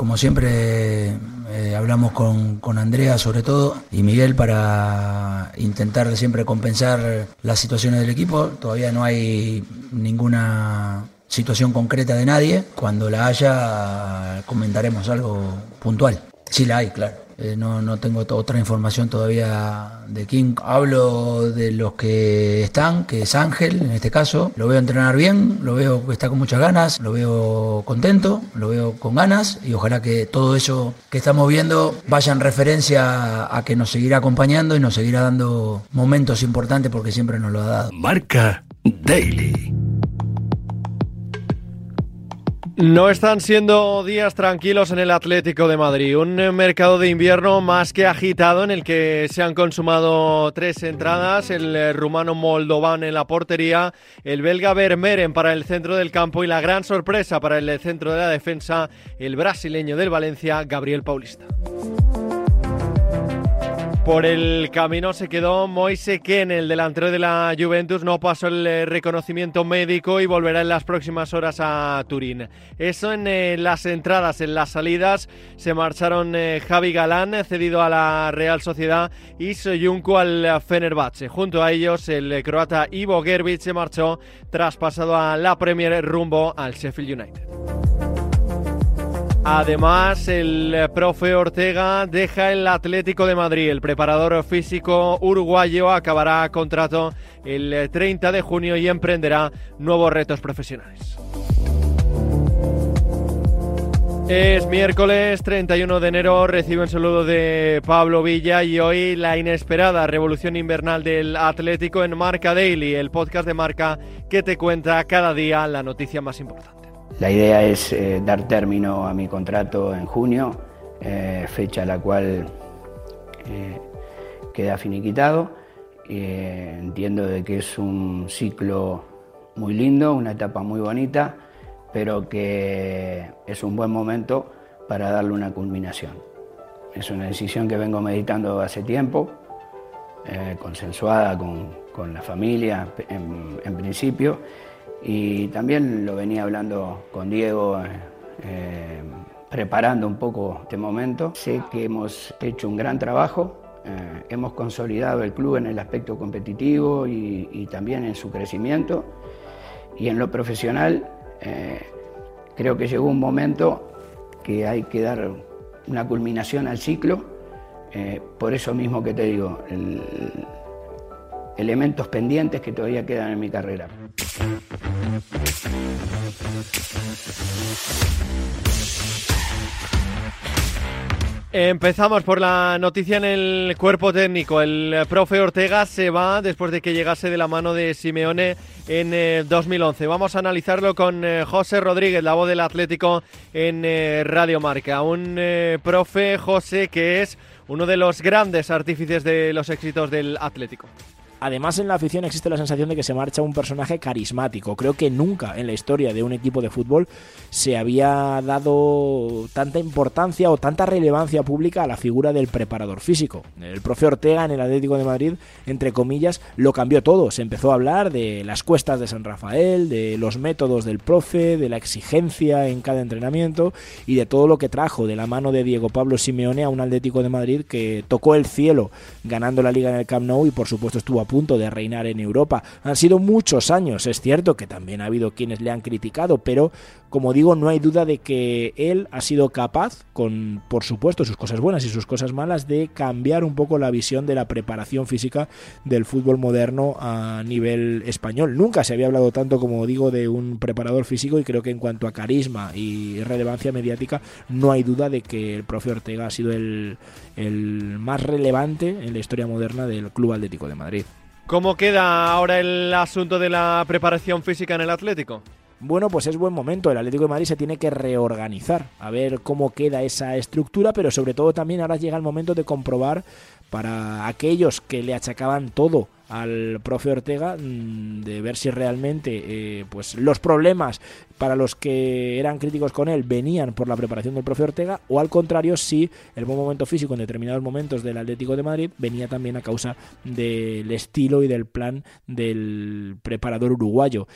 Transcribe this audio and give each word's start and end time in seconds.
Como 0.00 0.16
siempre 0.16 1.08
eh, 1.50 1.74
hablamos 1.76 2.12
con, 2.12 2.56
con, 2.56 2.78
Andrea 2.78 3.18
sobre 3.18 3.42
todo 3.42 3.76
y 3.92 4.02
Miguel 4.02 4.34
para 4.34 5.52
intentar 5.58 6.16
siempre 6.16 6.46
compensar 6.46 7.26
las 7.42 7.58
situaciones 7.58 8.00
del 8.00 8.08
equipo. 8.08 8.46
Todavía 8.46 8.92
no 8.92 9.04
hay 9.04 9.62
ninguna 9.92 11.04
situación 11.28 11.74
concreta 11.74 12.14
de 12.14 12.24
nadie. 12.24 12.64
Cuando 12.74 13.10
la 13.10 13.26
haya 13.26 14.42
comentaremos 14.46 15.06
algo 15.10 15.42
puntual. 15.80 16.18
Sí 16.48 16.64
la 16.64 16.78
hay, 16.78 16.88
claro. 16.88 17.16
Eh, 17.40 17.56
no, 17.56 17.80
no 17.80 17.96
tengo 17.96 18.20
otra 18.20 18.58
información 18.58 19.08
todavía 19.08 20.00
de 20.08 20.26
King. 20.26 20.54
Hablo 20.62 21.50
de 21.50 21.72
los 21.72 21.94
que 21.94 22.62
están, 22.62 23.04
que 23.04 23.22
es 23.22 23.34
Ángel 23.34 23.80
en 23.82 23.92
este 23.92 24.10
caso. 24.10 24.52
Lo 24.56 24.68
veo 24.68 24.78
entrenar 24.78 25.16
bien, 25.16 25.60
lo 25.62 25.74
veo 25.74 26.06
que 26.06 26.12
está 26.12 26.28
con 26.28 26.38
muchas 26.38 26.60
ganas, 26.60 27.00
lo 27.00 27.12
veo 27.12 27.82
contento, 27.86 28.42
lo 28.54 28.68
veo 28.68 28.92
con 28.92 29.14
ganas 29.14 29.58
y 29.64 29.72
ojalá 29.72 30.02
que 30.02 30.26
todo 30.26 30.54
eso 30.54 30.94
que 31.08 31.18
estamos 31.18 31.48
viendo 31.48 31.94
vaya 32.08 32.32
en 32.32 32.40
referencia 32.40 33.54
a 33.54 33.64
que 33.64 33.76
nos 33.76 33.90
seguirá 33.90 34.18
acompañando 34.18 34.76
y 34.76 34.80
nos 34.80 34.94
seguirá 34.94 35.22
dando 35.22 35.82
momentos 35.92 36.42
importantes 36.42 36.92
porque 36.92 37.12
siempre 37.12 37.38
nos 37.38 37.52
lo 37.52 37.62
ha 37.62 37.66
dado. 37.66 37.92
Marca 37.92 38.64
Daily. 38.84 39.79
No 42.82 43.10
están 43.10 43.40
siendo 43.40 44.02
días 44.04 44.34
tranquilos 44.34 44.90
en 44.90 44.98
el 44.98 45.10
Atlético 45.10 45.68
de 45.68 45.76
Madrid. 45.76 46.16
Un 46.16 46.36
mercado 46.54 46.98
de 46.98 47.08
invierno 47.08 47.60
más 47.60 47.92
que 47.92 48.06
agitado 48.06 48.64
en 48.64 48.70
el 48.70 48.84
que 48.84 49.26
se 49.30 49.42
han 49.42 49.52
consumado 49.52 50.50
tres 50.52 50.82
entradas: 50.82 51.50
el 51.50 51.94
rumano 51.94 52.34
Moldovan 52.34 53.04
en 53.04 53.12
la 53.12 53.26
portería, 53.26 53.92
el 54.24 54.40
belga 54.40 54.72
Vermeeren 54.72 55.34
para 55.34 55.52
el 55.52 55.64
centro 55.64 55.94
del 55.96 56.10
campo 56.10 56.42
y 56.42 56.46
la 56.46 56.62
gran 56.62 56.82
sorpresa 56.82 57.38
para 57.38 57.58
el 57.58 57.78
centro 57.80 58.12
de 58.12 58.18
la 58.18 58.28
defensa, 58.28 58.88
el 59.18 59.36
brasileño 59.36 59.98
del 59.98 60.08
Valencia, 60.08 60.64
Gabriel 60.64 61.02
Paulista. 61.02 61.44
Por 64.10 64.26
el 64.26 64.70
camino 64.72 65.12
se 65.12 65.28
quedó 65.28 65.68
Moise 65.68 66.18
Ken, 66.18 66.50
el 66.50 66.66
delantero 66.66 67.12
de 67.12 67.20
la 67.20 67.54
Juventus, 67.56 68.02
no 68.02 68.18
pasó 68.18 68.48
el 68.48 68.66
eh, 68.66 68.84
reconocimiento 68.84 69.64
médico 69.64 70.20
y 70.20 70.26
volverá 70.26 70.62
en 70.62 70.68
las 70.68 70.82
próximas 70.82 71.32
horas 71.32 71.58
a 71.60 72.02
Turín. 72.08 72.48
Eso 72.76 73.12
en 73.12 73.28
eh, 73.28 73.54
las 73.56 73.86
entradas, 73.86 74.40
en 74.40 74.52
las 74.52 74.70
salidas 74.70 75.28
se 75.54 75.74
marcharon 75.74 76.34
eh, 76.34 76.60
Javi 76.66 76.92
Galán, 76.92 77.44
cedido 77.44 77.82
a 77.82 77.88
la 77.88 78.32
Real 78.32 78.60
Sociedad, 78.60 79.12
y 79.38 79.54
Soyuncu 79.54 80.16
al 80.16 80.60
Fenerbahce. 80.60 81.28
Junto 81.28 81.62
a 81.62 81.70
ellos 81.70 82.08
el 82.08 82.42
croata 82.42 82.88
Ivo 82.90 83.22
Gerbic 83.22 83.60
se 83.60 83.72
marchó 83.72 84.18
tras 84.50 84.76
pasado 84.76 85.16
a 85.16 85.36
la 85.36 85.56
Premier 85.56 86.04
rumbo 86.04 86.52
al 86.56 86.72
Sheffield 86.72 87.20
United. 87.20 87.79
Además, 89.42 90.28
el 90.28 90.90
profe 90.94 91.34
Ortega 91.34 92.06
deja 92.06 92.52
el 92.52 92.66
Atlético 92.66 93.26
de 93.26 93.34
Madrid. 93.34 93.70
El 93.70 93.80
preparador 93.80 94.44
físico 94.44 95.18
uruguayo 95.22 95.90
acabará 95.90 96.48
contrato 96.50 97.14
el 97.44 97.88
30 97.90 98.32
de 98.32 98.42
junio 98.42 98.76
y 98.76 98.86
emprenderá 98.86 99.50
nuevos 99.78 100.12
retos 100.12 100.40
profesionales. 100.40 101.16
Es 104.28 104.64
miércoles 104.66 105.42
31 105.42 105.98
de 105.98 106.06
enero, 106.06 106.46
recibo 106.46 106.82
un 106.82 106.88
saludo 106.88 107.24
de 107.24 107.82
Pablo 107.84 108.22
Villa 108.22 108.62
y 108.62 108.78
hoy 108.78 109.16
la 109.16 109.36
inesperada 109.36 110.06
revolución 110.06 110.54
invernal 110.54 111.02
del 111.02 111.34
Atlético 111.34 112.04
en 112.04 112.16
Marca 112.16 112.54
Daily, 112.54 112.94
el 112.94 113.10
podcast 113.10 113.44
de 113.44 113.54
Marca 113.54 113.98
que 114.28 114.44
te 114.44 114.56
cuenta 114.56 115.02
cada 115.04 115.34
día 115.34 115.66
la 115.66 115.82
noticia 115.82 116.20
más 116.20 116.38
importante. 116.38 116.79
La 117.20 117.30
idea 117.30 117.62
es 117.62 117.92
eh, 117.92 118.22
dar 118.24 118.48
término 118.48 119.06
a 119.06 119.12
mi 119.12 119.28
contrato 119.28 119.94
en 119.94 120.06
junio, 120.06 120.52
eh, 121.02 121.44
fecha 121.46 121.82
a 121.82 121.84
la 121.84 121.98
cual 121.98 122.46
eh, 123.46 123.78
queda 124.54 124.78
finiquitado. 124.78 125.50
entiendo 126.08 127.26
de 127.26 127.44
que 127.44 127.58
es 127.58 127.78
un 127.78 128.24
ciclo 128.28 129.04
muy 129.56 129.74
lindo, 129.74 130.14
una 130.14 130.30
etapa 130.32 130.62
muy 130.62 130.80
bonita, 130.80 131.36
pero 131.92 132.26
que 132.26 133.30
es 133.46 133.62
un 133.62 133.76
buen 133.76 133.90
momento 133.90 134.50
para 134.88 135.10
darle 135.10 135.32
una 135.32 135.52
culminación. 135.52 136.12
Es 136.94 137.10
una 137.10 137.26
decisión 137.26 137.68
que 137.68 137.76
vengo 137.76 138.00
meditando 138.00 138.60
hace 138.60 138.82
tiempo, 138.82 139.30
consensuada 140.58 141.36
con, 141.36 141.78
la 142.14 142.22
familia 142.22 142.88
en 143.08 143.76
principio 143.76 144.38
y 145.02 145.48
también 145.48 146.04
lo 146.04 146.16
venía 146.16 146.42
hablando 146.42 147.04
con 147.10 147.30
Diego, 147.30 147.80
eh, 147.82 147.88
eh, 148.42 149.02
preparando 149.48 150.06
un 150.06 150.16
poco 150.16 150.60
este 150.62 150.76
momento. 150.76 151.32
Sé 151.34 151.62
que 151.70 151.84
hemos 151.84 152.34
hecho 152.40 152.68
un 152.68 152.76
gran 152.76 152.98
trabajo, 152.98 153.56
eh, 153.84 154.24
hemos 154.28 154.52
consolidado 154.52 155.22
el 155.22 155.32
club 155.32 155.56
en 155.56 155.66
el 155.66 155.78
aspecto 155.78 156.18
competitivo 156.18 157.06
y, 157.06 157.66
también 157.70 158.04
en 158.04 158.14
su 158.14 158.30
crecimiento. 158.30 159.04
Y 159.98 160.08
en 160.08 160.18
lo 160.18 160.30
profesional, 160.30 161.08
creo 162.56 162.76
que 162.76 162.86
llegó 162.88 163.06
un 163.06 163.20
momento 163.20 163.92
que 164.42 164.66
hay 164.66 164.84
que 164.84 165.02
dar 165.02 165.30
una 165.86 166.06
culminación 166.06 166.68
al 166.68 166.78
ciclo. 166.78 167.24
por 168.38 168.54
eso 168.54 168.74
mismo 168.74 169.02
que 169.02 169.12
te 169.12 169.24
digo, 169.24 169.58
elementos 171.56 172.08
pendientes 172.08 172.60
que 172.60 172.72
todavía 172.72 173.04
quedan 173.04 173.32
en 173.32 173.40
mi 173.40 173.50
carrera. 173.50 173.88
Empezamos 181.52 182.22
por 182.22 182.40
la 182.40 182.78
noticia 182.78 183.16
en 183.16 183.24
el 183.24 183.74
cuerpo 183.76 184.12
técnico. 184.12 184.62
El 184.62 185.04
profe 185.08 185.40
Ortega 185.40 185.84
se 185.84 186.08
va 186.08 186.42
después 186.42 186.70
de 186.70 186.80
que 186.80 186.92
llegase 186.92 187.28
de 187.28 187.36
la 187.36 187.48
mano 187.48 187.74
de 187.74 187.94
Simeone 187.94 188.56
en 188.86 189.48
2011. 189.48 190.04
Eh, 190.04 190.06
Vamos 190.06 190.36
a 190.36 190.38
analizarlo 190.38 190.94
con 190.94 191.24
eh, 191.24 191.44
José 191.44 191.80
Rodríguez, 191.80 192.22
la 192.22 192.34
voz 192.34 192.48
del 192.48 192.60
Atlético 192.60 193.24
en 193.52 193.82
eh, 193.84 194.22
Radio 194.24 194.60
Marca. 194.60 195.02
Un 195.02 195.40
profe 195.82 196.38
José 196.38 196.86
que 196.86 197.20
es 197.20 197.36
uno 197.66 197.84
de 197.84 197.96
los 197.96 198.22
grandes 198.22 198.70
artífices 198.70 199.24
de 199.24 199.52
los 199.52 199.70
éxitos 199.70 200.08
del 200.08 200.38
Atlético. 200.40 200.86
Además, 201.40 201.78
en 201.78 201.88
la 201.88 201.94
afición 201.94 202.24
existe 202.24 202.50
la 202.50 202.58
sensación 202.58 202.90
de 202.90 202.96
que 202.96 203.02
se 203.02 203.14
marcha 203.14 203.40
un 203.40 203.54
personaje 203.54 203.98
carismático. 203.98 204.76
Creo 204.76 204.92
que 204.92 205.10
nunca 205.10 205.58
en 205.58 205.66
la 205.66 205.72
historia 205.72 206.12
de 206.12 206.22
un 206.22 206.32
equipo 206.32 206.60
de 206.60 206.68
fútbol 206.68 207.08
se 207.48 207.78
había 207.78 208.42
dado 208.44 209.48
tanta 209.54 209.78
importancia 209.78 210.50
o 210.50 210.58
tanta 210.58 210.84
relevancia 210.84 211.42
pública 211.42 211.82
a 211.82 211.86
la 211.86 211.96
figura 211.96 212.34
del 212.34 212.48
preparador 212.48 213.00
físico. 213.00 213.42
El 213.60 213.80
profe 213.80 214.06
Ortega 214.06 214.44
en 214.44 214.50
el 214.50 214.60
Atlético 214.60 214.98
de 214.98 215.04
Madrid, 215.04 215.34
entre 215.66 215.92
comillas, 215.92 216.42
lo 216.56 216.74
cambió 216.74 217.02
todo. 217.02 217.30
Se 217.30 217.42
empezó 217.42 217.70
a 217.70 217.74
hablar 217.74 218.12
de 218.12 218.44
las 218.44 218.62
cuestas 218.62 219.00
de 219.00 219.06
San 219.06 219.24
Rafael, 219.24 219.88
de 219.88 220.18
los 220.18 220.36
métodos 220.36 220.84
del 220.84 220.98
profe, 220.98 221.56
de 221.56 221.68
la 221.70 221.78
exigencia 221.78 222.68
en 222.68 222.82
cada 222.82 223.00
entrenamiento 223.00 223.72
y 224.06 224.16
de 224.16 224.26
todo 224.26 224.46
lo 224.46 224.58
que 224.58 224.68
trajo 224.68 225.06
de 225.06 225.16
la 225.16 225.26
mano 225.26 225.52
de 225.52 225.64
Diego 225.64 225.88
Pablo 225.88 226.18
Simeone 226.18 226.64
a 226.64 226.68
un 226.68 226.80
Atlético 226.80 227.22
de 227.22 227.30
Madrid 227.30 227.62
que 227.62 228.04
tocó 228.06 228.34
el 228.34 228.44
cielo 228.44 228.90
ganando 229.24 229.62
la 229.62 229.72
liga 229.72 229.88
en 229.88 229.96
el 229.96 230.06
Camp 230.06 230.26
Nou 230.26 230.46
y 230.46 230.50
por 230.50 230.66
supuesto 230.66 230.98
estuvo 230.98 231.20
a 231.20 231.29
punto 231.30 231.58
de 231.58 231.70
reinar 231.70 232.08
en 232.08 232.18
Europa. 232.18 232.64
Han 232.82 232.96
sido 232.96 233.20
muchos 233.20 233.70
años, 233.70 234.08
es 234.08 234.20
cierto 234.20 234.56
que 234.56 234.66
también 234.66 235.00
ha 235.00 235.06
habido 235.06 235.30
quienes 235.30 235.60
le 235.60 235.70
han 235.70 235.80
criticado, 235.80 236.38
pero 236.38 236.72
como 237.08 237.32
digo, 237.32 237.56
no 237.56 237.68
hay 237.68 237.80
duda 237.80 238.04
de 238.04 238.18
que 238.18 238.72
él 238.76 239.08
ha 239.10 239.20
sido 239.20 239.50
capaz, 239.50 240.04
con 240.12 240.62
por 240.68 240.84
supuesto 240.84 241.24
sus 241.24 241.36
cosas 241.36 241.58
buenas 241.58 241.84
y 241.84 241.88
sus 241.88 242.06
cosas 242.06 242.32
malas, 242.32 242.68
de 242.68 242.88
cambiar 242.92 243.42
un 243.44 243.56
poco 243.56 243.78
la 243.78 243.90
visión 243.90 244.26
de 244.26 244.36
la 244.36 244.46
preparación 244.46 245.06
física 245.06 245.48
del 245.84 246.04
fútbol 246.04 246.38
moderno 246.38 246.96
a 247.00 247.42
nivel 247.44 248.04
español. 248.06 248.56
Nunca 248.56 248.84
se 248.84 248.94
había 248.94 249.06
hablado 249.06 249.32
tanto, 249.32 249.58
como 249.58 249.84
digo, 249.86 250.10
de 250.10 250.28
un 250.28 250.58
preparador 250.58 251.04
físico 251.04 251.38
y 251.38 251.44
creo 251.44 251.62
que 251.62 251.70
en 251.70 251.78
cuanto 251.78 252.06
a 252.06 252.12
carisma 252.12 252.70
y 252.74 253.22
relevancia 253.24 253.72
mediática, 253.72 254.22
no 254.48 254.70
hay 254.70 254.84
duda 254.84 255.10
de 255.10 255.20
que 255.20 255.56
el 255.56 255.64
profe 255.64 255.90
Ortega 255.90 256.26
ha 256.26 256.30
sido 256.30 256.52
el, 256.52 256.96
el 257.36 257.98
más 257.98 258.22
relevante 258.22 258.88
en 258.88 259.12
la 259.12 259.18
historia 259.18 259.48
moderna 259.48 259.86
del 259.86 260.12
Club 260.12 260.34
Atlético 260.34 260.68
de 260.68 260.74
Madrid. 260.76 261.04
¿Cómo 261.50 261.74
queda 261.74 262.30
ahora 262.30 262.60
el 262.60 262.94
asunto 262.94 263.40
de 263.40 263.48
la 263.48 263.84
preparación 263.88 264.44
física 264.44 264.76
en 264.76 264.82
el 264.82 264.90
Atlético? 264.90 265.42
Bueno, 265.80 266.08
pues 266.08 266.28
es 266.28 266.36
buen 266.36 266.52
momento. 266.52 266.92
El 266.92 266.98
Atlético 266.98 267.24
de 267.24 267.30
Madrid 267.30 267.44
se 267.44 267.56
tiene 267.56 267.76
que 267.76 267.90
reorganizar, 267.90 268.86
a 269.00 269.10
ver 269.10 269.40
cómo 269.40 269.70
queda 269.70 270.04
esa 270.04 270.36
estructura, 270.36 270.92
pero 270.92 271.10
sobre 271.10 271.34
todo 271.34 271.52
también 271.52 271.80
ahora 271.80 271.96
llega 271.96 272.16
el 272.16 272.22
momento 272.22 272.54
de 272.54 272.62
comprobar 272.62 273.24
para 273.68 274.28
aquellos 274.28 274.80
que 274.80 275.02
le 275.02 275.12
achacaban 275.12 275.70
todo 275.70 276.06
al 276.30 276.80
profe 276.82 277.10
Ortega 277.10 277.56
mm, 277.56 278.22
de 278.22 278.40
ver 278.40 278.56
si 278.56 278.70
realmente 278.70 279.42
eh, 279.44 279.84
pues 279.88 280.14
los 280.14 280.38
problemas 280.38 281.00
para 281.36 281.56
los 281.56 281.74
que 281.74 282.38
eran 282.38 282.58
críticos 282.58 282.92
con 282.92 283.08
él 283.08 283.24
venían 283.24 283.74
por 283.74 283.88
la 283.88 283.96
preparación 283.96 284.34
del 284.34 284.44
profe 284.44 284.62
Ortega 284.62 285.00
o 285.08 285.20
al 285.20 285.28
contrario 285.28 285.76
si 285.76 286.08
el 286.36 286.44
buen 286.44 286.58
momento 286.58 286.86
físico 286.86 287.14
en 287.14 287.20
determinados 287.20 287.62
momentos 287.62 288.02
del 288.02 288.18
Atlético 288.18 288.56
de 288.56 288.62
Madrid 288.62 288.90
venía 288.98 289.28
también 289.28 289.56
a 289.56 289.60
causa 289.60 289.96
del 290.24 290.90
estilo 290.92 291.42
y 291.42 291.48
del 291.48 291.66
plan 291.66 292.04
del 292.26 293.16
preparador 293.22 293.72
uruguayo. 293.72 294.26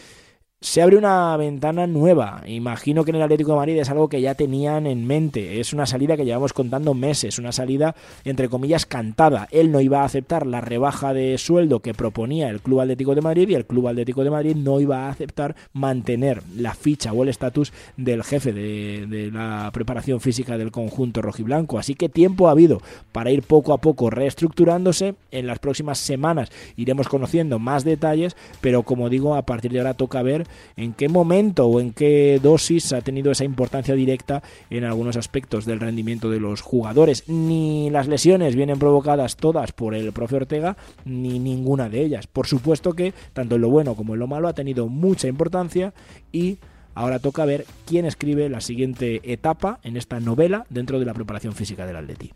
Se 0.64 0.80
abre 0.80 0.96
una 0.96 1.36
ventana 1.36 1.86
nueva. 1.86 2.42
Imagino 2.46 3.04
que 3.04 3.10
en 3.10 3.16
el 3.16 3.22
Atlético 3.22 3.50
de 3.50 3.58
Madrid 3.58 3.78
es 3.78 3.90
algo 3.90 4.08
que 4.08 4.22
ya 4.22 4.34
tenían 4.34 4.86
en 4.86 5.06
mente. 5.06 5.60
Es 5.60 5.74
una 5.74 5.84
salida 5.84 6.16
que 6.16 6.24
llevamos 6.24 6.54
contando 6.54 6.94
meses, 6.94 7.38
una 7.38 7.52
salida 7.52 7.94
entre 8.24 8.48
comillas 8.48 8.86
cantada. 8.86 9.46
Él 9.50 9.70
no 9.70 9.82
iba 9.82 10.00
a 10.00 10.04
aceptar 10.06 10.46
la 10.46 10.62
rebaja 10.62 11.12
de 11.12 11.36
sueldo 11.36 11.80
que 11.80 11.92
proponía 11.92 12.48
el 12.48 12.62
Club 12.62 12.80
Atlético 12.80 13.14
de 13.14 13.20
Madrid 13.20 13.50
y 13.50 13.54
el 13.54 13.66
Club 13.66 13.88
Atlético 13.88 14.24
de 14.24 14.30
Madrid 14.30 14.56
no 14.56 14.80
iba 14.80 15.04
a 15.04 15.10
aceptar 15.10 15.54
mantener 15.74 16.42
la 16.56 16.72
ficha 16.72 17.12
o 17.12 17.22
el 17.22 17.28
estatus 17.28 17.70
del 17.98 18.24
jefe 18.24 18.54
de, 18.54 19.30
la 19.30 19.70
preparación 19.70 20.22
física 20.22 20.56
del 20.56 20.72
conjunto 20.72 21.20
rojiblanco. 21.20 21.78
Así 21.78 21.94
que 21.94 22.08
tiempo 22.08 22.48
ha 22.48 22.52
habido 22.52 22.80
para 23.12 23.30
ir 23.30 23.42
poco 23.42 23.74
a 23.74 23.78
poco 23.82 24.08
reestructurándose. 24.08 25.14
En 25.30 25.46
las 25.46 25.58
próximas 25.58 25.98
semanas 25.98 26.50
iremos 26.74 27.08
conociendo 27.08 27.58
más 27.58 27.84
detalles, 27.84 28.34
pero 28.62 28.82
como 28.82 29.10
digo, 29.10 29.34
a 29.34 29.42
partir 29.42 29.70
de 29.70 29.80
ahora 29.80 29.92
toca 29.92 30.22
ver 30.22 30.46
en 30.76 30.92
qué 30.92 31.08
momento 31.08 31.66
o 31.66 31.80
en 31.80 31.92
qué 31.92 32.40
dosis 32.42 32.92
ha 32.92 33.00
tenido 33.00 33.32
esa 33.32 33.44
importancia 33.44 33.94
directa 33.94 34.42
en 34.70 34.84
algunos 34.84 35.16
aspectos 35.16 35.64
del 35.64 35.80
rendimiento 35.80 36.30
de 36.30 36.40
los 36.40 36.60
jugadores. 36.60 37.28
Ni 37.28 37.90
las 37.90 38.08
lesiones 38.08 38.56
vienen 38.56 38.78
provocadas 38.78 39.36
todas 39.36 39.72
por 39.72 39.94
el 39.94 40.12
profe 40.12 40.36
Ortega, 40.36 40.76
ni 41.04 41.38
ninguna 41.38 41.88
de 41.88 42.02
ellas. 42.02 42.26
Por 42.26 42.46
supuesto 42.46 42.92
que 42.92 43.14
tanto 43.32 43.56
en 43.56 43.60
lo 43.60 43.70
bueno 43.70 43.94
como 43.94 44.14
en 44.14 44.20
lo 44.20 44.26
malo 44.26 44.48
ha 44.48 44.54
tenido 44.54 44.88
mucha 44.88 45.28
importancia 45.28 45.92
y 46.32 46.58
ahora 46.94 47.18
toca 47.18 47.44
ver 47.44 47.66
quién 47.86 48.06
escribe 48.06 48.48
la 48.48 48.60
siguiente 48.60 49.20
etapa 49.32 49.80
en 49.82 49.96
esta 49.96 50.20
novela 50.20 50.66
dentro 50.70 50.98
de 50.98 51.06
la 51.06 51.14
preparación 51.14 51.54
física 51.54 51.86
del 51.86 51.96
Atleti. 51.96 52.32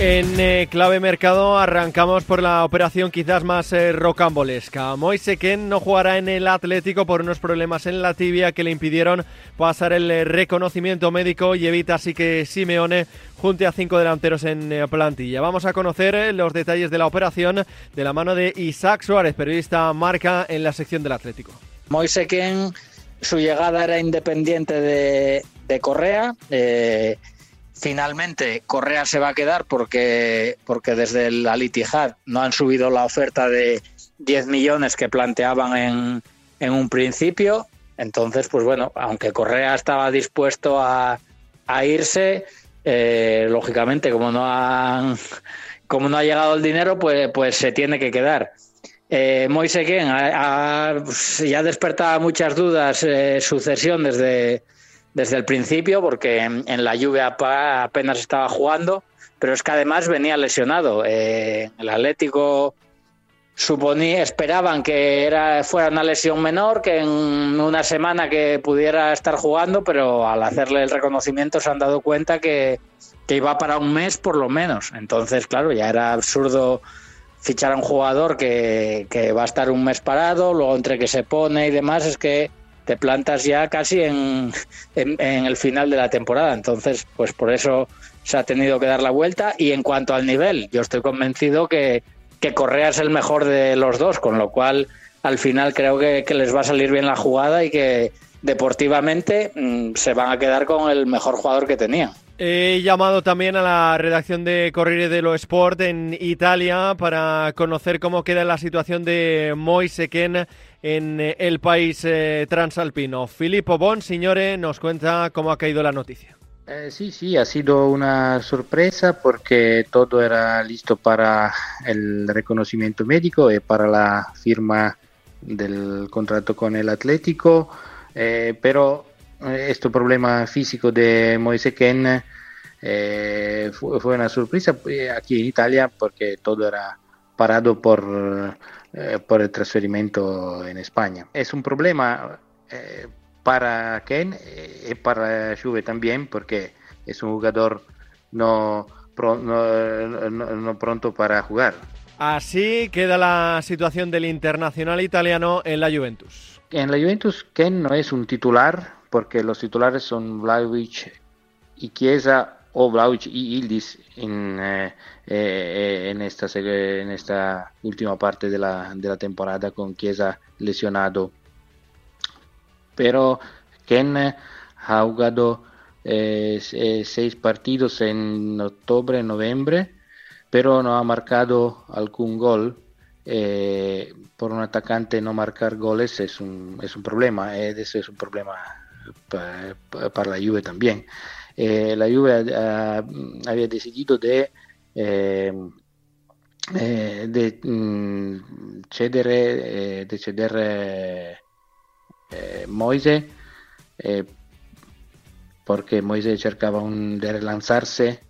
En 0.00 0.38
eh, 0.38 0.68
clave 0.70 1.00
mercado 1.00 1.58
arrancamos 1.58 2.22
por 2.22 2.40
la 2.40 2.64
operación 2.64 3.10
quizás 3.10 3.42
más 3.42 3.72
eh, 3.72 3.90
rocambolesca. 3.90 4.94
Moise 4.94 5.38
Ken 5.38 5.68
no 5.68 5.80
jugará 5.80 6.18
en 6.18 6.28
el 6.28 6.46
Atlético 6.46 7.04
por 7.04 7.20
unos 7.20 7.40
problemas 7.40 7.84
en 7.86 8.00
la 8.00 8.14
tibia 8.14 8.52
que 8.52 8.62
le 8.62 8.70
impidieron 8.70 9.24
pasar 9.56 9.92
el 9.92 10.08
eh, 10.08 10.22
reconocimiento 10.22 11.10
médico 11.10 11.56
y 11.56 11.66
evita 11.66 11.96
así 11.96 12.14
que 12.14 12.46
Simeone 12.46 13.08
junte 13.38 13.66
a 13.66 13.72
cinco 13.72 13.98
delanteros 13.98 14.44
en 14.44 14.86
plantilla. 14.88 15.40
Vamos 15.40 15.64
a 15.64 15.72
conocer 15.72 16.32
los 16.32 16.52
detalles 16.52 16.92
de 16.92 16.98
la 16.98 17.06
operación 17.06 17.64
de 17.96 18.04
la 18.04 18.12
mano 18.12 18.36
de 18.36 18.52
Isaac 18.54 19.02
Suárez, 19.02 19.34
periodista 19.34 19.92
marca 19.94 20.46
en 20.48 20.62
la 20.62 20.72
sección 20.72 21.02
del 21.02 21.10
Atlético. 21.10 21.50
Moise 21.88 22.28
su 23.20 23.38
llegada 23.38 23.82
era 23.82 23.98
independiente 23.98 24.80
de, 24.80 25.42
de 25.66 25.80
Correa. 25.80 26.36
Finalmente, 27.80 28.62
Correa 28.66 29.06
se 29.06 29.18
va 29.18 29.28
a 29.28 29.34
quedar 29.34 29.64
porque, 29.64 30.56
porque 30.64 30.94
desde 30.94 31.28
el 31.28 31.46
Al 31.46 31.70
no 32.26 32.42
han 32.42 32.52
subido 32.52 32.90
la 32.90 33.04
oferta 33.04 33.48
de 33.48 33.80
10 34.18 34.46
millones 34.46 34.96
que 34.96 35.08
planteaban 35.08 35.76
en, 35.76 36.22
en 36.58 36.72
un 36.72 36.88
principio. 36.88 37.66
Entonces, 37.96 38.48
pues 38.48 38.64
bueno, 38.64 38.90
aunque 38.96 39.32
Correa 39.32 39.74
estaba 39.74 40.10
dispuesto 40.10 40.80
a, 40.80 41.20
a 41.66 41.84
irse, 41.84 42.46
eh, 42.84 43.46
lógicamente, 43.48 44.10
como 44.10 44.32
no, 44.32 44.44
han, 44.44 45.16
como 45.86 46.08
no 46.08 46.16
ha 46.16 46.24
llegado 46.24 46.54
el 46.54 46.62
dinero, 46.62 46.98
pues, 46.98 47.30
pues 47.32 47.56
se 47.56 47.70
tiene 47.70 47.98
que 47.98 48.10
quedar. 48.10 48.52
Eh, 49.10 49.46
Moise 49.48 49.84
Ken 49.84 50.08
pues, 51.04 51.38
ya 51.38 51.62
despertaba 51.62 52.18
muchas 52.18 52.54
dudas 52.54 53.02
eh, 53.04 53.40
sucesión 53.40 54.02
desde, 54.02 54.62
desde 55.18 55.36
el 55.36 55.44
principio 55.44 56.00
porque 56.00 56.38
en, 56.38 56.84
la 56.84 56.94
lluvia 56.94 57.36
apenas 57.36 58.20
estaba 58.20 58.48
jugando, 58.48 59.02
pero 59.40 59.52
es 59.52 59.64
que 59.64 59.72
además 59.72 60.06
venía 60.06 60.36
lesionado. 60.36 61.02
Eh, 61.04 61.72
el 61.76 61.88
Atlético 61.88 62.76
suponía, 63.56 64.22
esperaban 64.22 64.84
que 64.84 65.26
era, 65.26 65.64
fuera 65.64 65.88
una 65.88 66.04
lesión 66.04 66.40
menor, 66.40 66.82
que 66.82 67.00
en 67.00 67.08
una 67.08 67.82
semana 67.82 68.30
que 68.30 68.60
pudiera 68.62 69.12
estar 69.12 69.34
jugando, 69.34 69.82
pero 69.82 70.24
al 70.28 70.40
hacerle 70.44 70.84
el 70.84 70.90
reconocimiento 70.90 71.58
se 71.58 71.68
han 71.68 71.80
dado 71.80 72.00
cuenta 72.00 72.38
que, 72.38 72.78
iba 73.28 73.58
para 73.58 73.76
un 73.76 73.92
mes 73.92 74.18
por 74.18 74.36
lo 74.36 74.48
menos. 74.48 74.92
Entonces, 74.94 75.48
claro, 75.48 75.72
ya 75.72 75.88
era 75.88 76.12
absurdo 76.12 76.80
fichar 77.40 77.72
a 77.72 77.76
un 77.76 77.82
jugador 77.82 78.36
que, 78.36 79.08
que 79.10 79.32
va 79.32 79.42
a 79.42 79.46
estar 79.46 79.68
un 79.68 79.82
mes 79.82 80.00
parado, 80.00 80.54
luego 80.54 80.76
entre 80.76 80.96
que 80.96 81.08
se 81.08 81.24
pone 81.24 81.66
y 81.66 81.70
demás, 81.72 82.06
es 82.06 82.16
que 82.16 82.52
te 82.88 82.96
plantas 82.96 83.44
ya 83.44 83.68
casi 83.68 84.00
en, 84.00 84.50
en, 84.96 85.44
el 85.44 85.58
final 85.58 85.90
de 85.90 85.98
la 85.98 86.08
temporada. 86.08 86.54
Entonces, 86.54 87.06
pues 87.18 87.34
por 87.34 87.52
eso 87.52 87.86
se 88.22 88.38
ha 88.38 88.44
tenido 88.44 88.80
que 88.80 88.86
dar 88.86 89.02
la 89.02 89.10
vuelta. 89.10 89.54
Y 89.58 89.72
en 89.72 89.82
cuanto 89.82 90.14
al 90.14 90.24
nivel, 90.24 90.70
yo 90.72 90.80
estoy 90.80 91.02
convencido 91.02 91.68
que, 91.68 92.02
que 92.40 92.54
Correa 92.54 92.88
es 92.88 92.98
el 92.98 93.10
mejor 93.10 93.44
de 93.44 93.76
los 93.76 93.98
dos, 93.98 94.20
con 94.20 94.38
lo 94.38 94.48
cual 94.48 94.88
al 95.22 95.36
final 95.36 95.74
creo 95.74 95.98
que, 95.98 96.24
que 96.26 96.32
les 96.32 96.54
va 96.54 96.60
a 96.60 96.64
salir 96.64 96.90
bien 96.90 97.04
la 97.04 97.14
jugada 97.14 97.62
y 97.62 97.68
que 97.68 98.10
deportivamente 98.40 99.52
mm, 99.54 99.90
se 99.94 100.14
van 100.14 100.32
a 100.32 100.38
quedar 100.38 100.64
con 100.64 100.90
el 100.90 101.04
mejor 101.04 101.34
jugador 101.34 101.66
que 101.66 101.76
tenían. 101.76 102.12
He 102.38 102.80
llamado 102.82 103.22
también 103.22 103.56
a 103.56 103.62
la 103.62 103.98
redacción 103.98 104.44
de 104.44 104.70
Corriere 104.72 105.08
dello 105.08 105.34
Sport 105.34 105.80
en 105.80 106.16
Italia 106.20 106.94
para 106.96 107.52
conocer 107.54 107.98
cómo 107.98 108.24
queda 108.24 108.44
la 108.44 108.56
situación 108.56 109.04
de 109.04 109.54
Moise 109.56 110.08
Ken 110.08 110.46
en 110.82 111.20
eh, 111.20 111.36
el 111.38 111.60
país 111.60 112.04
eh, 112.04 112.46
transalpino. 112.48 113.26
Filippo 113.26 113.78
Bonsignore 113.78 114.56
nos 114.56 114.80
cuenta 114.80 115.30
cómo 115.32 115.50
ha 115.50 115.58
caído 115.58 115.82
la 115.82 115.92
noticia. 115.92 116.36
Eh, 116.66 116.90
sí, 116.90 117.10
sí, 117.10 117.36
ha 117.36 117.44
sido 117.44 117.88
una 117.88 118.42
sorpresa 118.42 119.20
porque 119.20 119.86
todo 119.90 120.22
era 120.22 120.62
listo 120.62 120.96
para 120.96 121.52
el 121.86 122.28
reconocimiento 122.28 123.06
médico 123.06 123.50
y 123.50 123.60
para 123.60 123.86
la 123.86 124.26
firma 124.34 124.96
del 125.40 126.08
contrato 126.10 126.54
con 126.54 126.76
el 126.76 126.88
Atlético, 126.88 127.70
pero 128.12 129.06
este 129.40 129.88
problema 129.88 130.48
físico 130.48 130.90
de 130.90 131.38
Moise 131.38 131.72
Ken 131.72 132.20
eh, 132.80 133.70
fue, 133.72 134.14
una 134.14 134.28
sorpresa 134.28 134.76
eh, 134.86 135.10
aquí 135.10 135.40
en 135.40 135.46
Italia 135.46 135.88
porque 135.88 136.36
todo 136.40 136.66
era 136.68 136.96
parado 137.36 137.80
por, 137.80 138.56
eh, 138.92 139.18
por 139.26 139.40
el 139.42 139.50
transferimiento 139.50 140.66
en 140.66 140.78
España. 140.78 141.26
Es 141.32 141.52
un 141.52 141.62
problema 141.62 142.38
para 143.42 144.02
Ken 144.04 144.36
y 144.90 144.94
para 144.94 145.56
Juve 145.56 145.82
también 145.82 146.26
porque 146.26 146.74
es 147.06 147.22
un 147.22 147.30
jugador 147.30 147.82
no, 148.30 148.86
no, 149.16 150.30
no 150.30 150.78
pronto 150.78 151.14
para 151.14 151.42
jugar. 151.42 151.74
Así 152.18 152.88
queda 152.90 153.16
la 153.16 153.60
situación 153.62 154.10
del 154.10 154.24
internacional 154.24 155.00
italiano 155.00 155.62
en 155.64 155.80
la 155.80 155.88
Juventus. 155.88 156.60
En 156.70 156.90
la 156.90 156.98
Juventus 156.98 157.46
Ken 157.52 157.82
no 157.82 157.94
es 157.94 158.12
un 158.12 158.26
titular 158.26 158.94
porque 159.08 159.42
los 159.42 159.60
titulares 159.60 160.02
son 160.02 160.42
Vlaovic 160.42 161.12
y 161.76 161.90
Chiesa 161.90 162.57
o 162.80 162.92
Vlaovic 162.92 163.26
y 163.26 163.56
Ildis 163.56 163.98
en, 164.16 164.56
eh, 164.60 164.94
eh, 165.26 166.10
en, 166.12 166.22
esta, 166.22 167.72
última 167.82 168.16
parte 168.16 168.48
de 168.48 168.56
la, 168.56 169.16
temporada 169.18 169.72
con 169.72 169.96
Chiesa 169.96 170.38
lesionado. 170.60 171.32
Pero 172.94 173.40
Ken 173.84 174.16
ha 174.16 175.02
jugado 175.02 175.64
eh, 176.04 176.60
seis 177.04 177.34
partidos 177.34 178.00
en 178.00 178.60
octubre, 178.60 179.24
noviembre, 179.24 179.96
pero 180.48 180.80
no 180.80 180.96
ha 180.96 181.02
marcado 181.02 181.84
algún 181.88 182.38
gol. 182.38 182.76
por 184.36 184.52
un 184.52 184.60
atacante 184.60 185.20
no 185.20 185.34
marcar 185.34 185.74
goles 185.76 186.20
es 186.20 186.40
un, 186.40 186.78
problema, 187.02 187.58
ese 187.58 187.98
es 187.98 188.08
un 188.08 188.16
problema 188.16 188.54
para, 189.28 190.30
la 190.30 190.38
Juve 190.38 190.62
también. 190.62 191.04
Eh, 191.60 191.96
la 191.96 192.06
Juve 192.06 192.54
había 193.48 193.66
decidido 193.66 194.16
de, 194.16 194.52
eh, 194.94 195.52
eh, 196.76 197.26
de 197.28 197.60
mm, 197.60 198.82
cedere, 198.88 200.04
de 200.04 200.18
ceder 200.18 201.40
Moise 202.68 203.28
porque 205.64 206.00
Moise 206.00 206.36
cercaba 206.38 206.78
un, 206.78 207.18
de 207.18 207.32
relanzarse 207.32 208.20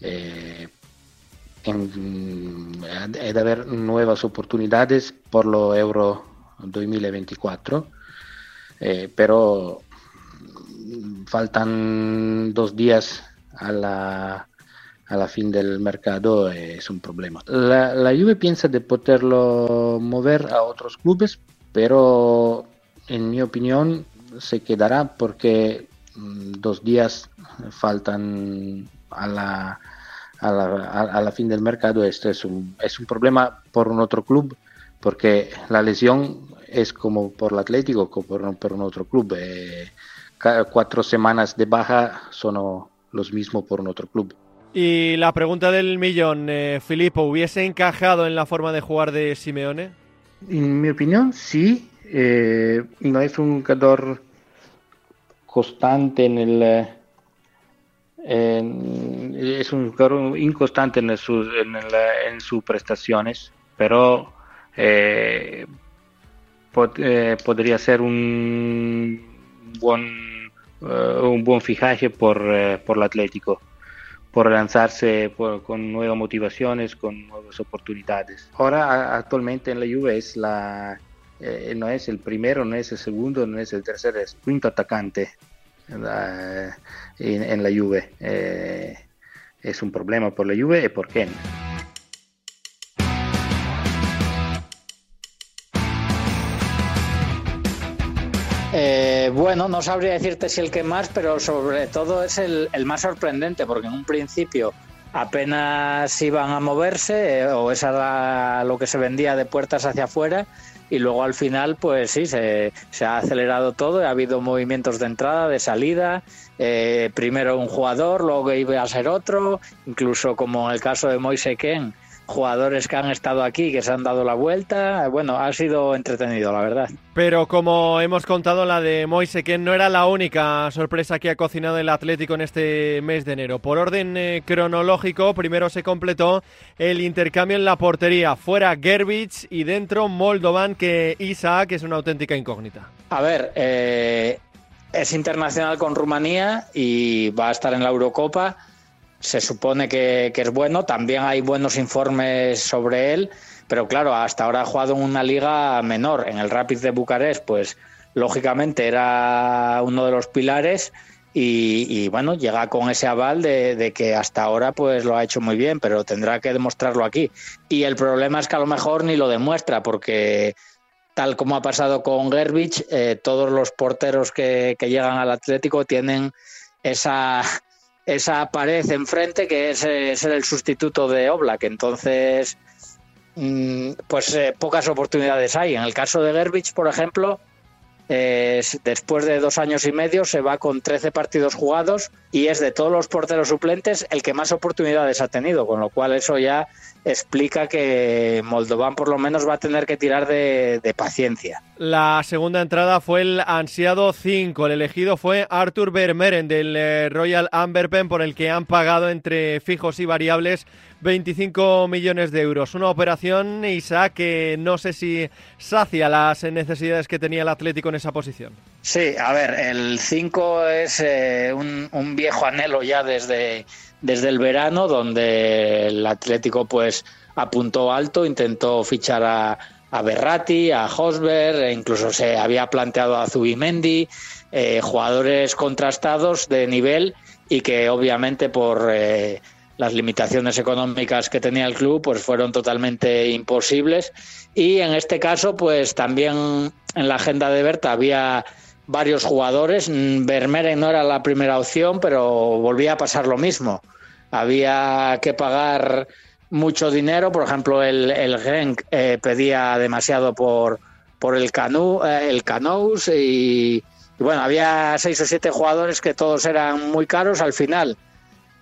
en, 0.00 0.32
de 2.72 3.38
haber 3.38 3.66
nuevas 3.66 4.24
oportunidades 4.24 5.12
por 5.12 5.44
lo 5.44 5.74
Euro 5.74 6.24
2024 6.58 7.86
pero 9.14 9.82
faltan 11.26 12.52
dos 12.54 12.76
días 12.76 13.22
a 13.54 13.72
la, 13.72 14.48
a 15.06 15.16
la 15.16 15.28
fin 15.28 15.50
del 15.50 15.80
mercado 15.80 16.50
es 16.50 16.88
un 16.90 17.00
problema. 17.00 17.42
La, 17.46 17.94
la 17.94 18.10
Juve 18.10 18.36
piensa 18.36 18.68
de 18.68 18.80
poderlo 18.80 19.98
mover 20.00 20.52
a 20.52 20.62
otros 20.62 20.96
clubes, 20.96 21.38
pero 21.72 22.66
en 23.08 23.30
mi 23.30 23.42
opinión 23.42 24.04
se 24.38 24.60
quedará 24.60 25.16
porque 25.16 25.88
mm, 26.14 26.52
dos 26.60 26.82
días 26.82 27.28
faltan 27.70 28.88
a 29.10 29.26
la, 29.26 29.80
a 30.40 30.52
la, 30.52 30.64
a 31.02 31.20
la 31.20 31.32
fin 31.32 31.48
del 31.48 31.60
mercado. 31.60 32.04
Este 32.04 32.30
es 32.30 32.44
un, 32.44 32.76
es 32.80 32.98
un 32.98 33.06
problema 33.06 33.62
por 33.70 33.88
un 33.88 34.00
otro 34.00 34.24
club 34.24 34.56
porque 35.00 35.50
la 35.68 35.82
lesión 35.82 36.46
es 36.68 36.92
como 36.92 37.32
por 37.32 37.52
el 37.52 37.58
Atlético, 37.58 38.08
como 38.08 38.26
por, 38.26 38.56
por 38.56 38.72
un 38.72 38.82
otro 38.82 39.04
club. 39.04 39.34
Eh, 39.36 39.90
cuatro 40.70 41.02
semanas 41.02 41.56
de 41.56 41.64
baja 41.64 42.22
son 42.30 42.86
los 43.12 43.32
mismos 43.32 43.64
por 43.64 43.80
un 43.80 43.88
otro 43.88 44.06
club. 44.06 44.34
Y 44.74 45.16
la 45.18 45.32
pregunta 45.32 45.70
del 45.70 45.98
millón, 45.98 46.48
eh, 46.48 46.80
Filippo, 46.86 47.22
¿hubiese 47.22 47.64
encajado 47.64 48.26
en 48.26 48.34
la 48.34 48.46
forma 48.46 48.72
de 48.72 48.80
jugar 48.80 49.12
de 49.12 49.36
Simeone? 49.36 49.90
En 50.48 50.80
mi 50.80 50.88
opinión, 50.88 51.32
sí. 51.32 51.90
Eh, 52.06 52.82
no 53.00 53.20
es 53.20 53.38
un 53.38 53.60
jugador 53.60 54.22
constante 55.44 56.24
en 56.24 56.38
el... 56.38 56.88
es 58.24 59.72
un 59.72 59.90
jugador 59.90 60.38
inconstante 60.38 61.00
en, 61.00 61.16
sus, 61.18 61.48
en, 61.54 62.40
sus 62.40 62.64
prestaciones, 62.64 63.52
pero 63.76 64.32
eh, 64.74 65.66
podría 67.44 67.76
ser 67.76 68.00
un 68.00 69.20
buen, 69.78 70.31
un 70.82 71.44
buen 71.44 71.60
fijaje 71.60 72.10
por, 72.10 72.42
por 72.84 72.96
el 72.96 73.02
Atlético 73.02 73.60
por 74.32 74.50
lanzarse 74.50 75.32
con 75.36 75.92
nuevas 75.92 76.16
motivaciones, 76.16 76.96
con 76.96 77.28
nuevas 77.28 77.60
oportunidades. 77.60 78.48
Ahora 78.54 79.14
actualmente 79.14 79.70
en 79.70 79.78
la 79.78 79.86
Juve 79.86 80.16
es 80.16 80.36
la, 80.36 80.98
eh, 81.38 81.74
no 81.76 81.88
es 81.88 82.08
el 82.08 82.18
primero, 82.18 82.64
no 82.64 82.74
es 82.74 82.90
el 82.92 82.98
segundo, 82.98 83.46
no 83.46 83.58
es 83.58 83.72
el 83.74 83.84
tercero, 83.84 84.18
es 84.18 84.34
el 84.34 84.40
quinto 84.40 84.68
atacante 84.68 85.30
en, 85.88 86.02
la 86.02 87.70
Juve. 87.76 88.10
Eh, 88.20 88.96
es 89.60 89.82
un 89.82 89.92
problema 89.92 90.30
por 90.30 90.46
la 90.46 90.60
Juve 90.60 90.82
y 90.82 90.88
por 90.88 91.08
Ken. 91.08 91.28
Eh, 98.74 99.30
bueno, 99.34 99.68
no 99.68 99.82
sabría 99.82 100.12
decirte 100.12 100.48
si 100.48 100.62
el 100.62 100.70
que 100.70 100.82
más, 100.82 101.10
pero 101.10 101.38
sobre 101.38 101.86
todo 101.88 102.24
es 102.24 102.38
el, 102.38 102.70
más 102.86 103.02
sorprendente, 103.02 103.66
porque 103.66 103.86
en 103.86 103.92
un 103.92 104.04
principio 104.04 104.72
apenas 105.12 106.22
iban 106.22 106.50
a 106.50 106.58
moverse, 106.58 107.40
eh, 107.40 107.46
o 107.48 107.70
esa 107.70 107.90
era 107.90 108.64
lo 108.64 108.78
que 108.78 108.86
se 108.86 108.96
vendía 108.96 109.36
de 109.36 109.44
puertas 109.44 109.84
hacia 109.84 110.04
afuera, 110.04 110.46
y 110.88 110.98
luego 110.98 111.22
al 111.22 111.34
final, 111.34 111.76
pues 111.76 112.12
sí, 112.12 112.24
se, 112.24 112.72
ha 113.02 113.18
acelerado 113.18 113.72
todo, 113.72 114.06
ha 114.06 114.10
habido 114.10 114.40
movimientos 114.40 114.98
de 114.98 115.04
entrada, 115.04 115.48
de 115.48 115.58
salida, 115.58 116.22
eh, 116.58 117.10
primero 117.12 117.58
un 117.58 117.68
jugador, 117.68 118.22
luego 118.22 118.54
iba 118.54 118.80
a 118.80 118.86
ser 118.86 119.06
otro, 119.06 119.60
incluso 119.84 120.34
como 120.34 120.68
en 120.70 120.74
el 120.74 120.80
caso 120.80 121.08
de 121.08 121.18
Moise 121.18 121.56
Ken, 121.56 121.92
jugadores 122.26 122.88
que 122.88 122.96
han 122.96 123.10
estado 123.10 123.42
aquí, 123.42 123.72
que 123.72 123.82
se 123.82 123.92
han 123.92 124.02
dado 124.02 124.24
la 124.24 124.34
vuelta. 124.34 125.08
Bueno, 125.08 125.36
ha 125.36 125.52
sido 125.52 125.94
entretenido, 125.94 126.52
la 126.52 126.60
verdad. 126.60 126.90
Pero 127.14 127.46
como 127.46 128.00
hemos 128.00 128.24
contado, 128.24 128.64
la 128.64 128.80
de 128.80 129.06
Moise, 129.06 129.44
que 129.44 129.58
no 129.58 129.74
era 129.74 129.88
la 129.88 130.06
única 130.06 130.70
sorpresa 130.70 131.18
que 131.18 131.30
ha 131.30 131.36
cocinado 131.36 131.78
el 131.78 131.88
Atlético 131.88 132.34
en 132.34 132.40
este 132.40 133.00
mes 133.02 133.24
de 133.24 133.32
enero. 133.32 133.58
Por 133.58 133.78
orden 133.78 134.16
eh, 134.16 134.42
cronológico, 134.44 135.34
primero 135.34 135.68
se 135.68 135.82
completó 135.82 136.42
el 136.78 137.00
intercambio 137.00 137.56
en 137.56 137.64
la 137.64 137.76
portería. 137.76 138.36
Fuera 138.36 138.76
Gerbich 138.80 139.46
y 139.50 139.64
dentro 139.64 140.08
Moldovan, 140.08 140.74
que 140.74 141.16
Isaac 141.18 141.72
es 141.72 141.82
una 141.82 141.96
auténtica 141.96 142.36
incógnita. 142.36 142.88
A 143.10 143.20
ver, 143.20 143.52
eh, 143.54 144.38
es 144.92 145.12
internacional 145.12 145.76
con 145.78 145.94
Rumanía 145.94 146.68
y 146.72 147.30
va 147.30 147.48
a 147.48 147.52
estar 147.52 147.74
en 147.74 147.82
la 147.82 147.90
Eurocopa 147.90 148.56
se 149.22 149.40
supone 149.40 149.88
que, 149.88 150.32
es 150.34 150.50
bueno, 150.50 150.84
también 150.84 151.22
hay 151.22 151.40
buenos 151.40 151.78
informes 151.78 152.60
sobre 152.60 153.14
él, 153.14 153.30
pero 153.68 153.86
claro, 153.86 154.14
hasta 154.14 154.44
ahora 154.44 154.62
ha 154.62 154.66
jugado 154.66 154.94
en 154.94 155.02
una 155.02 155.22
liga 155.22 155.80
menor, 155.82 156.28
en 156.28 156.38
el 156.38 156.50
Rapid 156.50 156.78
de 156.78 156.90
Bucarest, 156.90 157.44
pues 157.44 157.78
lógicamente 158.14 158.88
era 158.88 159.80
uno 159.84 160.04
de 160.04 160.10
los 160.10 160.26
pilares 160.26 160.92
y, 161.34 162.08
bueno, 162.08 162.34
llega 162.34 162.68
con 162.68 162.90
ese 162.90 163.06
aval 163.06 163.40
de, 163.42 163.92
que 163.94 164.14
hasta 164.14 164.42
ahora 164.42 164.72
pues 164.72 165.04
lo 165.04 165.16
ha 165.16 165.22
hecho 165.22 165.40
muy 165.40 165.56
bien, 165.56 165.80
pero 165.80 166.04
tendrá 166.04 166.40
que 166.40 166.52
demostrarlo 166.52 167.04
aquí. 167.04 167.30
Y 167.68 167.84
el 167.84 167.96
problema 167.96 168.40
es 168.40 168.48
que 168.48 168.56
a 168.56 168.58
lo 168.58 168.66
mejor 168.66 169.04
ni 169.04 169.16
lo 169.16 169.28
demuestra, 169.28 169.82
porque 169.82 170.54
tal 171.14 171.36
como 171.36 171.56
ha 171.56 171.62
pasado 171.62 172.02
con 172.02 172.30
Gerbich, 172.30 172.84
eh, 172.90 173.18
todos 173.22 173.50
los 173.50 173.70
porteros 173.70 174.32
que 174.32 174.76
llegan 174.80 175.16
al 175.16 175.30
Atlético 175.30 175.84
tienen 175.84 176.32
esa 176.82 177.42
esa 178.06 178.50
pared 178.50 178.90
enfrente 178.90 179.46
que 179.46 179.70
es 179.70 179.84
eh, 179.84 180.16
ser 180.16 180.32
el 180.32 180.44
sustituto 180.44 181.08
de 181.08 181.30
Oblak. 181.30 181.64
Entonces, 181.64 182.58
mm, 183.36 183.92
pues 184.06 184.34
eh, 184.34 184.54
pocas 184.58 184.88
oportunidades 184.88 185.56
hay. 185.56 185.76
En 185.76 185.82
el 185.82 185.94
caso 185.94 186.22
de 186.22 186.32
Gerbich, 186.32 186.72
por 186.74 186.88
ejemplo, 186.88 187.40
después 188.08 189.24
de 189.24 189.40
dos 189.40 189.56
años 189.56 189.86
y 189.86 189.92
medio 189.92 190.26
se 190.26 190.42
va 190.42 190.58
con 190.58 190.82
13 190.82 191.12
partidos 191.12 191.54
jugados 191.54 192.10
y 192.30 192.48
es 192.48 192.60
de 192.60 192.70
todos 192.70 192.92
los 192.92 193.08
porteros 193.08 193.48
suplentes 193.48 194.06
el 194.10 194.22
que 194.22 194.34
más 194.34 194.52
oportunidades 194.52 195.22
ha 195.22 195.28
tenido, 195.28 195.66
con 195.66 195.80
lo 195.80 195.88
cual 195.88 196.12
eso 196.12 196.38
ya 196.38 196.68
explica 197.04 197.68
que 197.68 198.42
Moldovan 198.44 198.94
por 198.94 199.08
lo 199.08 199.18
menos 199.18 199.48
va 199.48 199.54
a 199.54 199.58
tener 199.58 199.86
que 199.86 199.96
tirar 199.96 200.26
de, 200.26 200.94
paciencia. 200.96 201.62
La 201.82 202.22
segunda 202.22 202.60
entrada 202.60 203.00
fue 203.00 203.22
el 203.22 203.42
ansiado 203.44 204.12
5. 204.12 204.66
El 204.66 204.72
elegido 204.74 205.16
fue 205.16 205.48
Arthur 205.50 205.90
Vermeeren 205.90 206.46
del 206.46 206.76
eh, 206.76 207.08
Royal 207.08 207.48
Amberpen, 207.50 208.08
por 208.08 208.22
el 208.22 208.36
que 208.36 208.50
han 208.50 208.66
pagado 208.66 209.10
entre 209.10 209.58
fijos 209.58 209.98
y 209.98 210.04
variables 210.04 210.64
25 211.00 211.88
millones 211.88 212.30
de 212.30 212.42
euros. 212.42 212.76
Una 212.76 212.88
operación, 212.88 213.64
Isaac, 213.64 214.12
que 214.14 214.54
no 214.60 214.78
sé 214.78 214.92
si 214.92 215.28
sacia 215.58 216.08
las 216.08 216.44
necesidades 216.44 217.08
que 217.08 217.18
tenía 217.18 217.42
el 217.42 217.48
Atlético 217.48 217.88
en 217.88 217.96
esa 217.96 218.12
posición. 218.12 218.52
Sí, 218.82 219.16
a 219.18 219.32
ver, 219.32 219.50
el 219.50 219.98
5 219.98 220.68
es 220.68 221.00
eh, 221.00 221.52
un 221.52 222.14
viejo 222.14 222.46
anhelo 222.46 222.84
ya 222.84 223.02
desde 223.02 223.66
desde 224.02 224.28
el 224.28 224.38
verano, 224.38 224.88
donde 224.88 225.86
el 225.86 226.06
Atlético 226.06 226.66
pues 226.66 227.04
apuntó 227.34 227.92
alto, 227.92 228.26
intentó 228.26 228.84
fichar 228.84 229.22
a, 229.22 229.58
a 229.92 230.02
Berratti, 230.02 230.72
a 230.72 230.86
Hosberg, 230.86 231.62
e 231.62 231.72
incluso 231.72 232.12
se 232.12 232.36
había 232.36 232.66
planteado 232.66 233.16
a 233.16 233.28
Zubimendi, 233.28 234.08
eh, 234.50 234.80
jugadores 234.82 235.54
contrastados 235.54 236.48
de 236.48 236.66
nivel 236.66 237.14
y 237.48 237.60
que 237.60 237.90
obviamente 237.90 238.48
por 238.48 238.88
eh, 238.90 239.40
las 239.76 239.92
limitaciones 239.92 240.58
económicas 240.58 241.28
que 241.28 241.40
tenía 241.40 241.66
el 241.66 241.74
club 241.74 242.02
pues 242.02 242.22
fueron 242.22 242.52
totalmente 242.52 243.28
imposibles 243.28 244.12
y 244.54 244.78
en 244.78 244.94
este 244.94 245.20
caso 245.20 245.56
pues 245.56 245.94
también 245.94 246.72
en 246.94 247.08
la 247.08 247.16
agenda 247.16 247.50
de 247.50 247.62
Berta 247.62 247.92
había 247.92 248.44
varios 248.86 249.24
jugadores. 249.24 249.90
Vermeeren 249.90 250.80
no 250.80 250.90
era 250.90 251.02
la 251.02 251.22
primera 251.22 251.58
opción, 251.58 252.00
pero 252.00 252.24
volvía 252.58 252.92
a 252.92 252.96
pasar 252.96 253.26
lo 253.26 253.38
mismo. 253.38 253.82
Había 254.30 255.18
que 255.20 255.34
pagar 255.34 256.08
mucho 256.52 256.90
dinero, 256.90 257.32
por 257.32 257.44
ejemplo, 257.44 257.82
el, 257.82 258.10
el 258.10 258.38
Genk 258.38 258.82
eh, 258.90 259.18
pedía 259.20 259.78
demasiado 259.78 260.34
por, 260.34 260.78
por 261.18 261.34
el, 261.34 261.50
Canu, 261.50 262.04
eh, 262.04 262.28
el 262.28 262.44
Canous 262.44 263.08
y, 263.08 263.82
bueno, 264.18 264.42
había 264.42 264.96
seis 264.98 265.20
o 265.22 265.26
siete 265.26 265.50
jugadores 265.50 266.00
que 266.02 266.12
todos 266.12 266.44
eran 266.44 266.90
muy 266.90 267.06
caros. 267.06 267.40
Al 267.40 267.54
final 267.54 267.96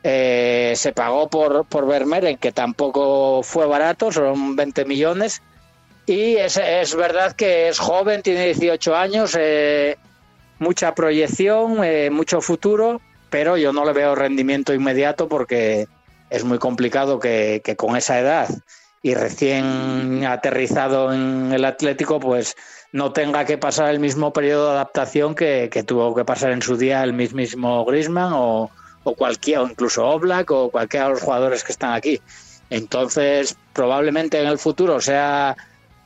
eh, 0.04 0.72
se 0.76 0.92
pagó 0.92 1.28
por, 1.28 1.66
por 1.66 1.86
Vermeeren, 1.86 2.38
que 2.38 2.52
tampoco 2.52 3.42
fue 3.42 3.66
barato, 3.66 4.12
son 4.12 4.54
20 4.54 4.84
millones. 4.84 5.42
Y 6.06 6.36
es, 6.36 6.56
es 6.56 6.94
verdad 6.94 7.32
que 7.32 7.68
es 7.68 7.78
joven, 7.80 8.22
tiene 8.22 8.46
18 8.46 8.96
años, 8.96 9.36
mucha 10.60 10.94
proyección, 10.94 11.82
eh, 11.82 12.10
mucho 12.10 12.40
futuro, 12.40 13.00
pero 13.30 13.56
yo 13.56 13.72
no 13.72 13.84
le 13.84 13.92
veo 13.92 14.14
rendimiento 14.14 14.72
inmediato 14.72 15.28
porque 15.28 15.88
es 16.30 16.44
muy 16.44 16.58
complicado 16.58 17.18
que, 17.18 17.62
con 17.76 17.96
esa 17.96 18.18
edad 18.18 18.48
y 19.02 19.14
recién 19.14 20.24
aterrizado 20.24 21.12
en 21.12 21.52
el 21.52 21.64
Atlético, 21.64 22.20
pues 22.20 22.54
no 22.92 23.12
tenga 23.12 23.44
que 23.44 23.58
pasar 23.58 23.90
el 23.90 23.98
mismo 23.98 24.32
periodo 24.32 24.66
de 24.66 24.72
adaptación 24.72 25.34
que, 25.34 25.68
tuvo 25.86 26.14
que 26.14 26.24
pasar 26.24 26.52
en 26.52 26.62
su 26.62 26.76
día 26.76 27.02
el 27.02 27.12
mismísimo 27.12 27.84
Grisman 27.84 28.32
o, 28.34 28.70
o 29.04 29.14
cualquier, 29.14 29.58
o 29.58 29.68
incluso 29.68 30.06
Oblak 30.06 30.50
o 30.50 30.70
cualquiera 30.70 31.06
de 31.06 31.12
los 31.12 31.22
jugadores 31.22 31.64
que 31.64 31.72
están 31.72 31.94
aquí. 31.94 32.20
Entonces, 32.68 33.56
probablemente 33.72 34.40
en 34.40 34.46
el 34.46 34.58
futuro 34.58 35.00
sea 35.00 35.56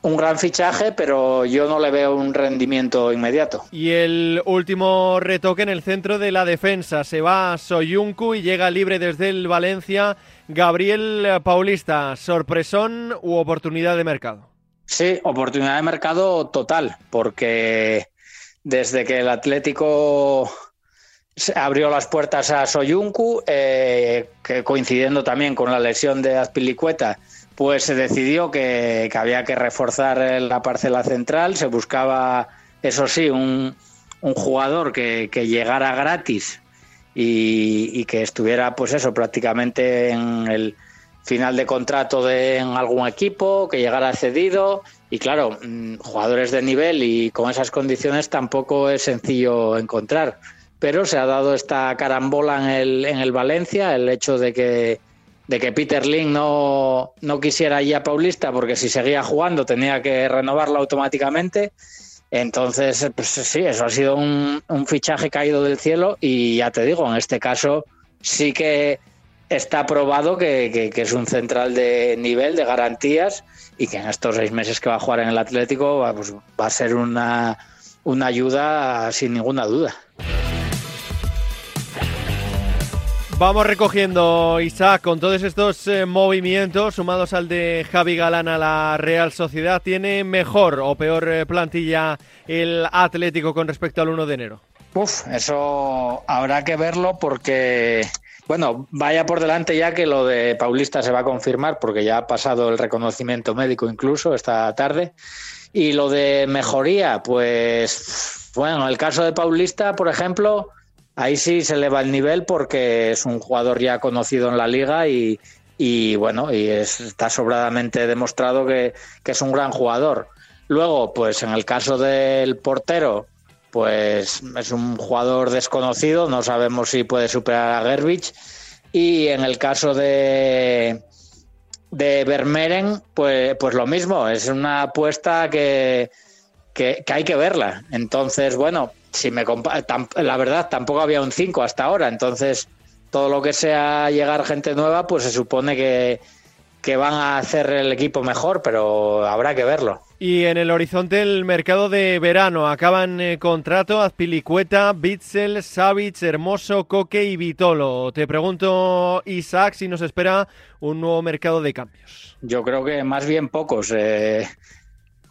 un 0.05 0.15
gran 0.15 0.37
fichaje, 0.37 0.91
pero 0.91 1.45
yo 1.45 1.67
no 1.67 1.79
le 1.79 1.89
veo 1.89 2.15
un 2.15 2.33
rendimiento 2.33 3.11
inmediato. 3.11 3.65
Y 3.71 3.89
el 3.89 4.41
último 4.45 5.19
retoque 5.19 5.63
en 5.63 5.69
el 5.69 5.81
centro 5.81 6.19
de 6.19 6.31
la 6.31 6.45
defensa. 6.45 7.03
Se 7.03 7.21
va 7.21 7.57
Soyuncu 7.57 8.35
y 8.35 8.43
llega 8.43 8.69
libre 8.69 8.99
desde 8.99 9.29
el 9.29 9.47
Valencia. 9.47 10.15
Gabriel 10.47 11.27
Paulista, 11.43 12.15
¿sorpresón 12.15 13.15
u 13.23 13.35
oportunidad 13.35 13.97
de 13.97 14.03
mercado? 14.03 14.47
Sí, 14.85 15.19
oportunidad 15.23 15.77
de 15.77 15.81
mercado 15.81 16.47
total, 16.49 16.97
porque 17.09 18.05
desde 18.63 19.05
que 19.05 19.21
el 19.21 19.29
Atlético 19.29 20.51
abrió 21.55 21.89
las 21.89 22.05
puertas 22.05 22.51
a 22.51 22.67
Soyuncu, 22.67 23.41
eh, 23.47 24.29
que 24.43 24.63
coincidiendo 24.63 25.23
también 25.23 25.55
con 25.55 25.71
la 25.71 25.79
lesión 25.79 26.21
de 26.21 26.37
Azpilicueta, 26.37 27.17
pues 27.55 27.83
se 27.83 27.95
decidió 27.95 28.51
que, 28.51 29.09
había 29.15 29.43
que 29.43 29.55
reforzar 29.55 30.41
la 30.41 30.61
parcela 30.61 31.03
central, 31.03 31.55
se 31.55 31.67
buscaba, 31.67 32.49
eso 32.81 33.07
sí, 33.07 33.29
un, 33.29 33.75
jugador 34.21 34.91
que, 34.91 35.29
que, 35.31 35.47
llegara 35.47 35.95
gratis 35.95 36.59
y, 37.13 37.91
y, 37.93 38.05
que 38.05 38.23
estuviera, 38.23 38.75
pues 38.75 38.93
eso, 38.93 39.13
prácticamente 39.13 40.09
en 40.09 40.47
el 40.47 40.75
final 41.25 41.55
de 41.55 41.65
contrato 41.65 42.23
de 42.23 42.57
en 42.57 42.69
algún 42.69 43.07
equipo, 43.07 43.67
que 43.67 43.79
llegara 43.79 44.13
cedido. 44.13 44.83
Y 45.09 45.19
claro, 45.19 45.57
mm, 45.61 45.97
jugadores 45.97 46.51
de 46.51 46.61
nivel 46.61 47.01
y 47.03 47.31
con 47.31 47.49
esas 47.49 47.71
condiciones 47.71 48.29
tampoco 48.29 48.89
es 48.89 49.01
sencillo 49.01 49.77
encontrar. 49.77 50.39
Pero 50.79 51.05
se 51.05 51.17
ha 51.17 51.25
dado 51.25 51.55
esta 51.55 51.95
carambola 51.97 52.63
en 52.63 52.69
el, 52.69 53.05
en 53.05 53.17
el 53.19 53.31
Valencia, 53.31 53.95
el 53.95 54.07
hecho 54.07 54.37
de 54.37 54.53
que 54.53 54.99
de 55.47 55.59
que 55.59 55.71
Peter 55.71 56.05
Link 56.05 56.27
no, 56.27 57.13
no 57.21 57.39
quisiera 57.39 57.81
ir 57.81 57.95
a 57.95 58.03
Paulista 58.03 58.51
porque 58.51 58.75
si 58.75 58.89
seguía 58.89 59.23
jugando 59.23 59.65
tenía 59.65 60.01
que 60.01 60.27
renovarlo 60.27 60.79
automáticamente. 60.79 61.71
Entonces, 62.31 63.09
pues 63.15 63.27
sí, 63.27 63.59
eso 63.59 63.85
ha 63.85 63.89
sido 63.89 64.15
un, 64.15 64.61
fichaje 64.87 65.29
caído 65.29 65.63
del 65.63 65.77
cielo 65.77 66.17
y 66.19 66.57
ya 66.57 66.71
te 66.71 66.83
digo, 66.83 67.07
en 67.09 67.17
este 67.17 67.39
caso 67.39 67.85
sí 68.21 68.51
que 68.51 68.99
está 69.47 69.85
probado 69.85 70.37
que, 70.37 70.91
es 70.93 71.13
un 71.13 71.27
central 71.27 71.75
de 71.75 72.15
nivel, 72.17 72.55
de 72.55 72.65
garantías 72.65 73.43
y 73.77 73.87
que 73.87 73.97
en 73.97 74.09
estos 74.09 74.35
seis 74.35 74.51
meses 74.51 74.79
que 74.79 74.89
va 74.89 74.95
a 74.95 74.99
jugar 74.99 75.19
en 75.19 75.29
el 75.29 75.37
Atlético 75.37 75.99
va, 75.99 76.13
pues, 76.13 76.33
va 76.59 76.65
a 76.65 76.69
ser 76.69 76.95
una, 76.95 77.57
una 78.03 78.25
ayuda 78.25 79.11
sin 79.11 79.33
ninguna 79.33 79.65
duda. 79.65 79.95
Vamos 83.37 83.67
recogiendo, 83.67 84.61
Isaac, 84.61 85.01
con 85.01 85.19
todos 85.19 85.43
estos 85.43 85.85
eh, 85.87 86.05
movimientos 86.05 86.95
sumados 86.95 87.33
al 87.33 87.49
de 87.49 87.85
Javi 87.91 88.15
Galán 88.15 88.47
a 88.47 88.57
la 88.57 88.95
Real 88.97 89.33
Sociedad, 89.33 89.81
¿tiene 89.81 90.23
mejor 90.23 90.79
o 90.79 90.95
peor 90.95 91.27
eh, 91.27 91.45
plantilla 91.45 92.17
el 92.47 92.87
Atlético 92.89 93.53
con 93.53 93.67
respecto 93.67 94.01
al 94.01 94.07
1 94.07 94.25
de 94.25 94.33
enero? 94.33 94.61
Uf, 94.93 95.27
eso 95.27 96.23
habrá 96.27 96.63
que 96.63 96.77
verlo 96.77 97.19
porque, 97.19 98.07
bueno, 98.47 98.87
vaya 98.91 99.25
por 99.25 99.41
delante 99.41 99.75
ya 99.75 99.93
que 99.93 100.05
lo 100.05 100.25
de 100.25 100.55
Paulista 100.55 101.03
se 101.03 101.11
va 101.11 101.19
a 101.19 101.25
confirmar 101.25 101.79
porque 101.79 102.05
ya 102.05 102.19
ha 102.19 102.27
pasado 102.27 102.69
el 102.69 102.77
reconocimiento 102.77 103.53
médico 103.53 103.89
incluso 103.89 104.33
esta 104.33 104.73
tarde. 104.75 105.11
Y 105.73 105.91
lo 105.91 106.09
de 106.09 106.45
mejoría, 106.47 107.21
pues, 107.21 108.51
bueno, 108.55 108.87
el 108.87 108.97
caso 108.97 109.25
de 109.25 109.33
Paulista, 109.33 109.93
por 109.93 110.07
ejemplo, 110.07 110.69
ahí 111.15 111.37
sí 111.37 111.63
se 111.63 111.75
eleva 111.75 112.01
el 112.01 112.11
nivel 112.11 112.45
porque 112.45 113.11
es 113.11 113.25
un 113.25 113.39
jugador 113.39 113.79
ya 113.79 113.99
conocido 113.99 114.49
en 114.49 114.57
la 114.57 114.67
liga 114.67 115.07
y, 115.07 116.15
bueno, 116.15 116.53
y 116.53 116.67
está 116.67 117.29
sobradamente 117.29 118.07
demostrado 118.07 118.65
que, 118.65 118.93
es 119.23 119.41
un 119.41 119.51
gran 119.51 119.71
jugador. 119.71 120.29
Luego, 120.67 121.13
pues 121.13 121.43
en 121.43 121.51
el 121.51 121.63
caso 121.65 121.97
del 121.97 122.57
portero, 122.57 123.27
pues 123.71 124.41
es 124.57 124.71
un 124.71 124.97
jugador 124.97 125.49
desconocido, 125.49 126.29
no 126.29 126.41
sabemos 126.43 126.89
si 126.89 127.03
puede 127.03 127.27
superar 127.27 127.83
a 127.83 127.89
Gerbich. 127.89 128.33
Y 128.91 129.27
en 129.27 129.43
el 129.43 129.57
caso 129.57 129.93
de, 129.93 131.01
de 131.91 132.23
Vermeeren, 132.23 133.01
pues, 133.13 133.55
pues 133.59 133.75
lo 133.75 133.85
mismo, 133.85 134.29
es 134.29 134.47
una 134.47 134.83
apuesta 134.83 135.49
que, 135.49 136.09
que 136.73 137.03
hay 137.07 137.25
que 137.25 137.35
verla. 137.35 137.83
Entonces, 137.91 138.55
bueno, 138.55 138.93
si 139.15 139.31
me 139.31 139.43
la 140.15 140.37
verdad 140.37 140.69
tampoco 140.69 141.01
había 141.01 141.21
un 141.21 141.31
5 141.31 141.63
hasta 141.63 141.85
ahora, 141.85 142.07
entonces 142.07 142.67
todo 143.09 143.29
lo 143.29 143.41
que 143.41 143.53
sea 143.53 144.11
llegar 144.11 144.45
gente 144.45 144.75
nueva, 144.75 145.07
pues 145.07 145.23
se 145.23 145.31
supone 145.31 145.75
que, 145.75 146.19
que 146.81 146.97
van 146.97 147.13
a 147.13 147.37
hacer 147.37 147.69
el 147.71 147.91
equipo 147.91 148.23
mejor, 148.23 148.61
pero 148.61 149.25
habrá 149.25 149.55
que 149.55 149.63
verlo. 149.63 150.01
Y 150.19 150.45
en 150.45 150.57
el 150.57 150.71
horizonte 150.71 151.21
el 151.21 151.43
mercado 151.43 151.89
de 151.89 152.19
verano 152.19 152.67
acaban 152.67 153.19
eh, 153.19 153.37
contrato 153.37 154.01
Azpilicueta, 154.01 154.93
Bitzel, 154.93 155.61
Savic, 155.61 156.21
Hermoso, 156.21 156.85
Coque 156.85 157.25
y 157.25 157.37
Vitolo. 157.37 158.11
Te 158.13 158.27
pregunto, 158.27 159.21
Isaac, 159.25 159.73
si 159.73 159.87
nos 159.87 160.01
espera 160.01 160.47
un 160.79 161.01
nuevo 161.01 161.21
mercado 161.21 161.61
de 161.61 161.73
cambios. 161.73 162.37
Yo 162.41 162.63
creo 162.63 162.85
que 162.85 163.03
más 163.03 163.25
bien 163.25 163.49
pocos. 163.49 163.91
Eh, 163.95 164.47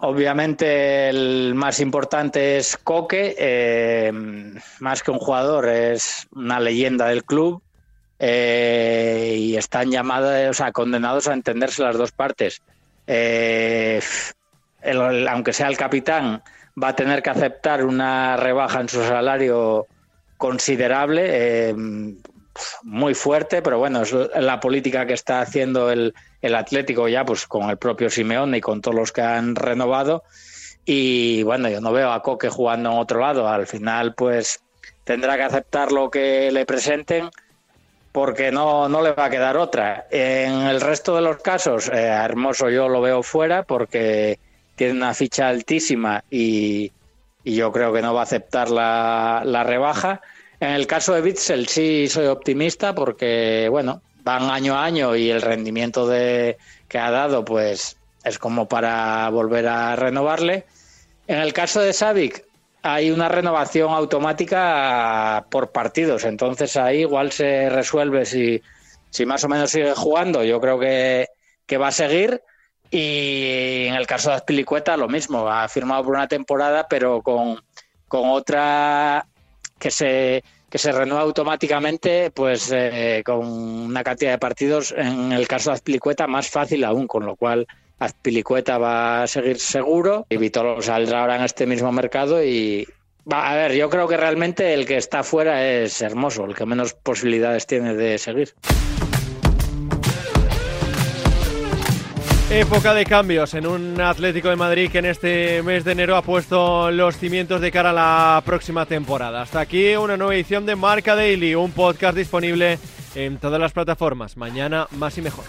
Obviamente 0.06 1.08
el 1.08 1.54
más 1.54 1.80
importante 1.80 2.58
es 2.58 2.76
Coque, 2.76 3.34
eh, 3.38 4.12
más 4.80 5.02
que 5.02 5.10
un 5.10 5.18
jugador, 5.18 5.66
es 5.66 6.28
una 6.32 6.60
leyenda 6.60 7.06
del 7.06 7.24
club. 7.24 7.62
Eh, 8.18 9.34
y 9.38 9.56
están 9.56 9.90
llamados, 9.90 10.50
o 10.50 10.52
sea, 10.52 10.72
condenados 10.72 11.26
a 11.26 11.32
entenderse 11.32 11.82
las 11.82 11.96
dos 11.96 12.12
partes. 12.12 12.60
Eh, 13.06 13.98
aunque 15.30 15.54
sea 15.54 15.68
el 15.68 15.78
capitán, 15.78 16.42
va 16.80 16.88
a 16.88 16.96
tener 16.96 17.22
que 17.22 17.30
aceptar 17.30 17.82
una 17.82 18.36
rebaja 18.36 18.82
en 18.82 18.90
su 18.90 19.02
salario 19.02 19.86
considerable, 20.36 21.74
muy 22.82 23.14
fuerte, 23.14 23.62
pero 23.62 23.78
bueno, 23.78 24.02
es 24.02 24.12
la 24.12 24.60
política 24.60 25.06
que 25.06 25.14
está 25.14 25.40
haciendo 25.40 25.90
el, 25.90 26.14
el 26.40 26.54
Atlético 26.54 27.08
ya, 27.08 27.24
pues 27.24 27.46
con 27.46 27.70
el 27.70 27.78
propio 27.78 28.10
Simeone 28.10 28.58
y 28.58 28.60
con 28.60 28.80
todos 28.80 28.96
los 28.96 29.12
que 29.12 29.22
han 29.22 29.54
renovado. 29.54 30.24
Y 30.84 31.42
bueno, 31.42 31.68
yo 31.68 31.80
no 31.80 31.92
veo 31.92 32.12
a 32.12 32.22
Coque 32.22 32.48
jugando 32.48 32.90
en 32.90 32.98
otro 32.98 33.20
lado. 33.20 33.48
Al 33.48 33.66
final, 33.66 34.14
pues 34.14 34.60
tendrá 35.04 35.36
que 35.36 35.42
aceptar 35.44 35.92
lo 35.92 36.10
que 36.10 36.50
le 36.52 36.66
presenten 36.66 37.30
porque 38.12 38.52
no, 38.52 38.88
no 38.88 39.02
le 39.02 39.12
va 39.12 39.24
a 39.24 39.30
quedar 39.30 39.56
otra. 39.56 40.06
En 40.10 40.52
el 40.52 40.80
resto 40.80 41.16
de 41.16 41.22
los 41.22 41.38
casos, 41.38 41.88
eh, 41.88 41.96
Hermoso 41.98 42.70
yo 42.70 42.88
lo 42.88 43.00
veo 43.00 43.22
fuera 43.22 43.64
porque 43.64 44.38
tiene 44.76 44.92
una 44.92 45.14
ficha 45.14 45.48
altísima 45.48 46.22
y, 46.30 46.92
y 47.42 47.56
yo 47.56 47.72
creo 47.72 47.92
que 47.92 48.02
no 48.02 48.14
va 48.14 48.20
a 48.20 48.24
aceptar 48.24 48.70
la, 48.70 49.42
la 49.44 49.64
rebaja. 49.64 50.20
En 50.64 50.70
el 50.70 50.87
caso 50.87 51.12
de 51.12 51.20
Bitzel 51.20 51.68
sí 51.68 52.09
soy 52.09 52.24
optimista 52.24 52.94
porque, 52.94 53.68
bueno, 53.70 54.00
van 54.22 54.50
año 54.50 54.74
a 54.74 54.85
año 54.87 55.14
y 55.14 55.29
el 55.29 55.42
rendimiento 55.42 56.09
de, 56.09 56.57
que 56.88 56.96
ha 56.98 57.11
dado 57.11 57.44
pues 57.44 57.98
es 58.24 58.38
como 58.38 58.66
para 58.66 59.29
volver 59.29 59.68
a 59.68 59.94
renovarle. 59.94 60.64
En 61.27 61.38
el 61.40 61.53
caso 61.53 61.83
de 61.83 61.92
Savic 61.92 62.46
hay 62.81 63.11
una 63.11 63.29
renovación 63.29 63.92
automática 63.92 65.44
por 65.50 65.70
partidos, 65.70 66.24
entonces 66.24 66.79
ahí 66.79 67.00
igual 67.00 67.31
se 67.31 67.68
resuelve 67.68 68.24
si, 68.24 68.62
si 69.11 69.27
más 69.27 69.44
o 69.44 69.48
menos 69.50 69.70
sigue 69.70 69.92
jugando, 69.94 70.44
yo 70.44 70.62
creo 70.62 70.79
que, 70.79 71.29
que 71.66 71.77
va 71.77 71.88
a 71.88 71.92
seguir. 71.92 72.40
Y 72.90 73.85
en 73.88 73.96
el 73.96 74.07
caso 74.07 74.31
de 74.31 74.37
Azpilicueta 74.37 74.96
lo 74.96 75.09
mismo, 75.09 75.46
ha 75.46 75.68
firmado 75.68 76.05
por 76.05 76.14
una 76.14 76.27
temporada, 76.27 76.87
pero 76.88 77.20
con, 77.20 77.62
con 78.09 78.31
otra 78.31 79.27
que 79.78 79.90
se 79.90 80.42
que 80.74 80.78
se 80.78 80.90
renueva 80.90 81.22
automáticamente 81.22 82.32
pues 82.32 82.72
eh, 82.74 83.22
con 83.24 83.46
una 83.46 84.02
cantidad 84.02 84.32
de 84.32 84.38
partidos, 84.38 84.92
en 84.96 85.30
el 85.30 85.46
caso 85.46 85.70
de 85.70 85.74
Azpilicueta 85.74 86.26
más 86.26 86.50
fácil 86.50 86.82
aún, 86.82 87.06
con 87.06 87.24
lo 87.24 87.37
cual 87.37 87.64
Azpilicueta 88.00 88.76
va 88.78 89.22
a 89.22 89.26
seguir 89.28 89.60
seguro 89.60 90.26
y 90.28 90.37
Vitolo 90.37 90.82
saldrá 90.82 91.20
ahora 91.20 91.37
en 91.37 91.42
este 91.42 91.66
mismo 91.66 91.92
mercado 91.92 92.42
y 92.42 92.88
va 93.30 93.52
a 93.52 93.54
ver, 93.54 93.74
yo 93.74 93.88
creo 93.88 94.08
que 94.08 94.16
realmente 94.16 94.74
el 94.74 94.84
que 94.84 94.96
está 94.96 95.22
fuera 95.22 95.64
es 95.64 96.02
Hermoso, 96.02 96.44
el 96.44 96.56
que 96.56 96.66
menos 96.66 96.94
posibilidades 96.94 97.68
tiene 97.68 97.94
de 97.94 98.18
seguir. 98.18 98.54
Época 102.54 102.94
de 102.94 103.04
cambios 103.04 103.52
en 103.54 103.66
un 103.66 104.00
Atlético 104.00 104.48
de 104.48 104.54
Madrid 104.54 104.88
que 104.88 104.98
en 104.98 105.06
este 105.06 105.60
mes 105.64 105.84
de 105.84 105.90
enero 105.90 106.14
ha 106.14 106.22
puesto 106.22 106.88
los 106.92 107.16
cimientos 107.16 107.60
de 107.60 107.72
cara 107.72 107.90
a 107.90 107.92
la 107.92 108.42
próxima 108.46 108.86
temporada. 108.86 109.42
Hasta 109.42 109.58
aquí 109.58 109.96
una 109.96 110.16
nueva 110.16 110.36
edición 110.36 110.64
de 110.64 110.76
Marca 110.76 111.16
Daily, 111.16 111.56
un 111.56 111.72
podcast 111.72 112.16
disponible 112.16 112.78
en 113.16 113.38
todas 113.38 113.60
las 113.60 113.72
plataformas. 113.72 114.36
Mañana 114.36 114.86
más 114.92 115.18
y 115.18 115.22
mejor. 115.22 115.44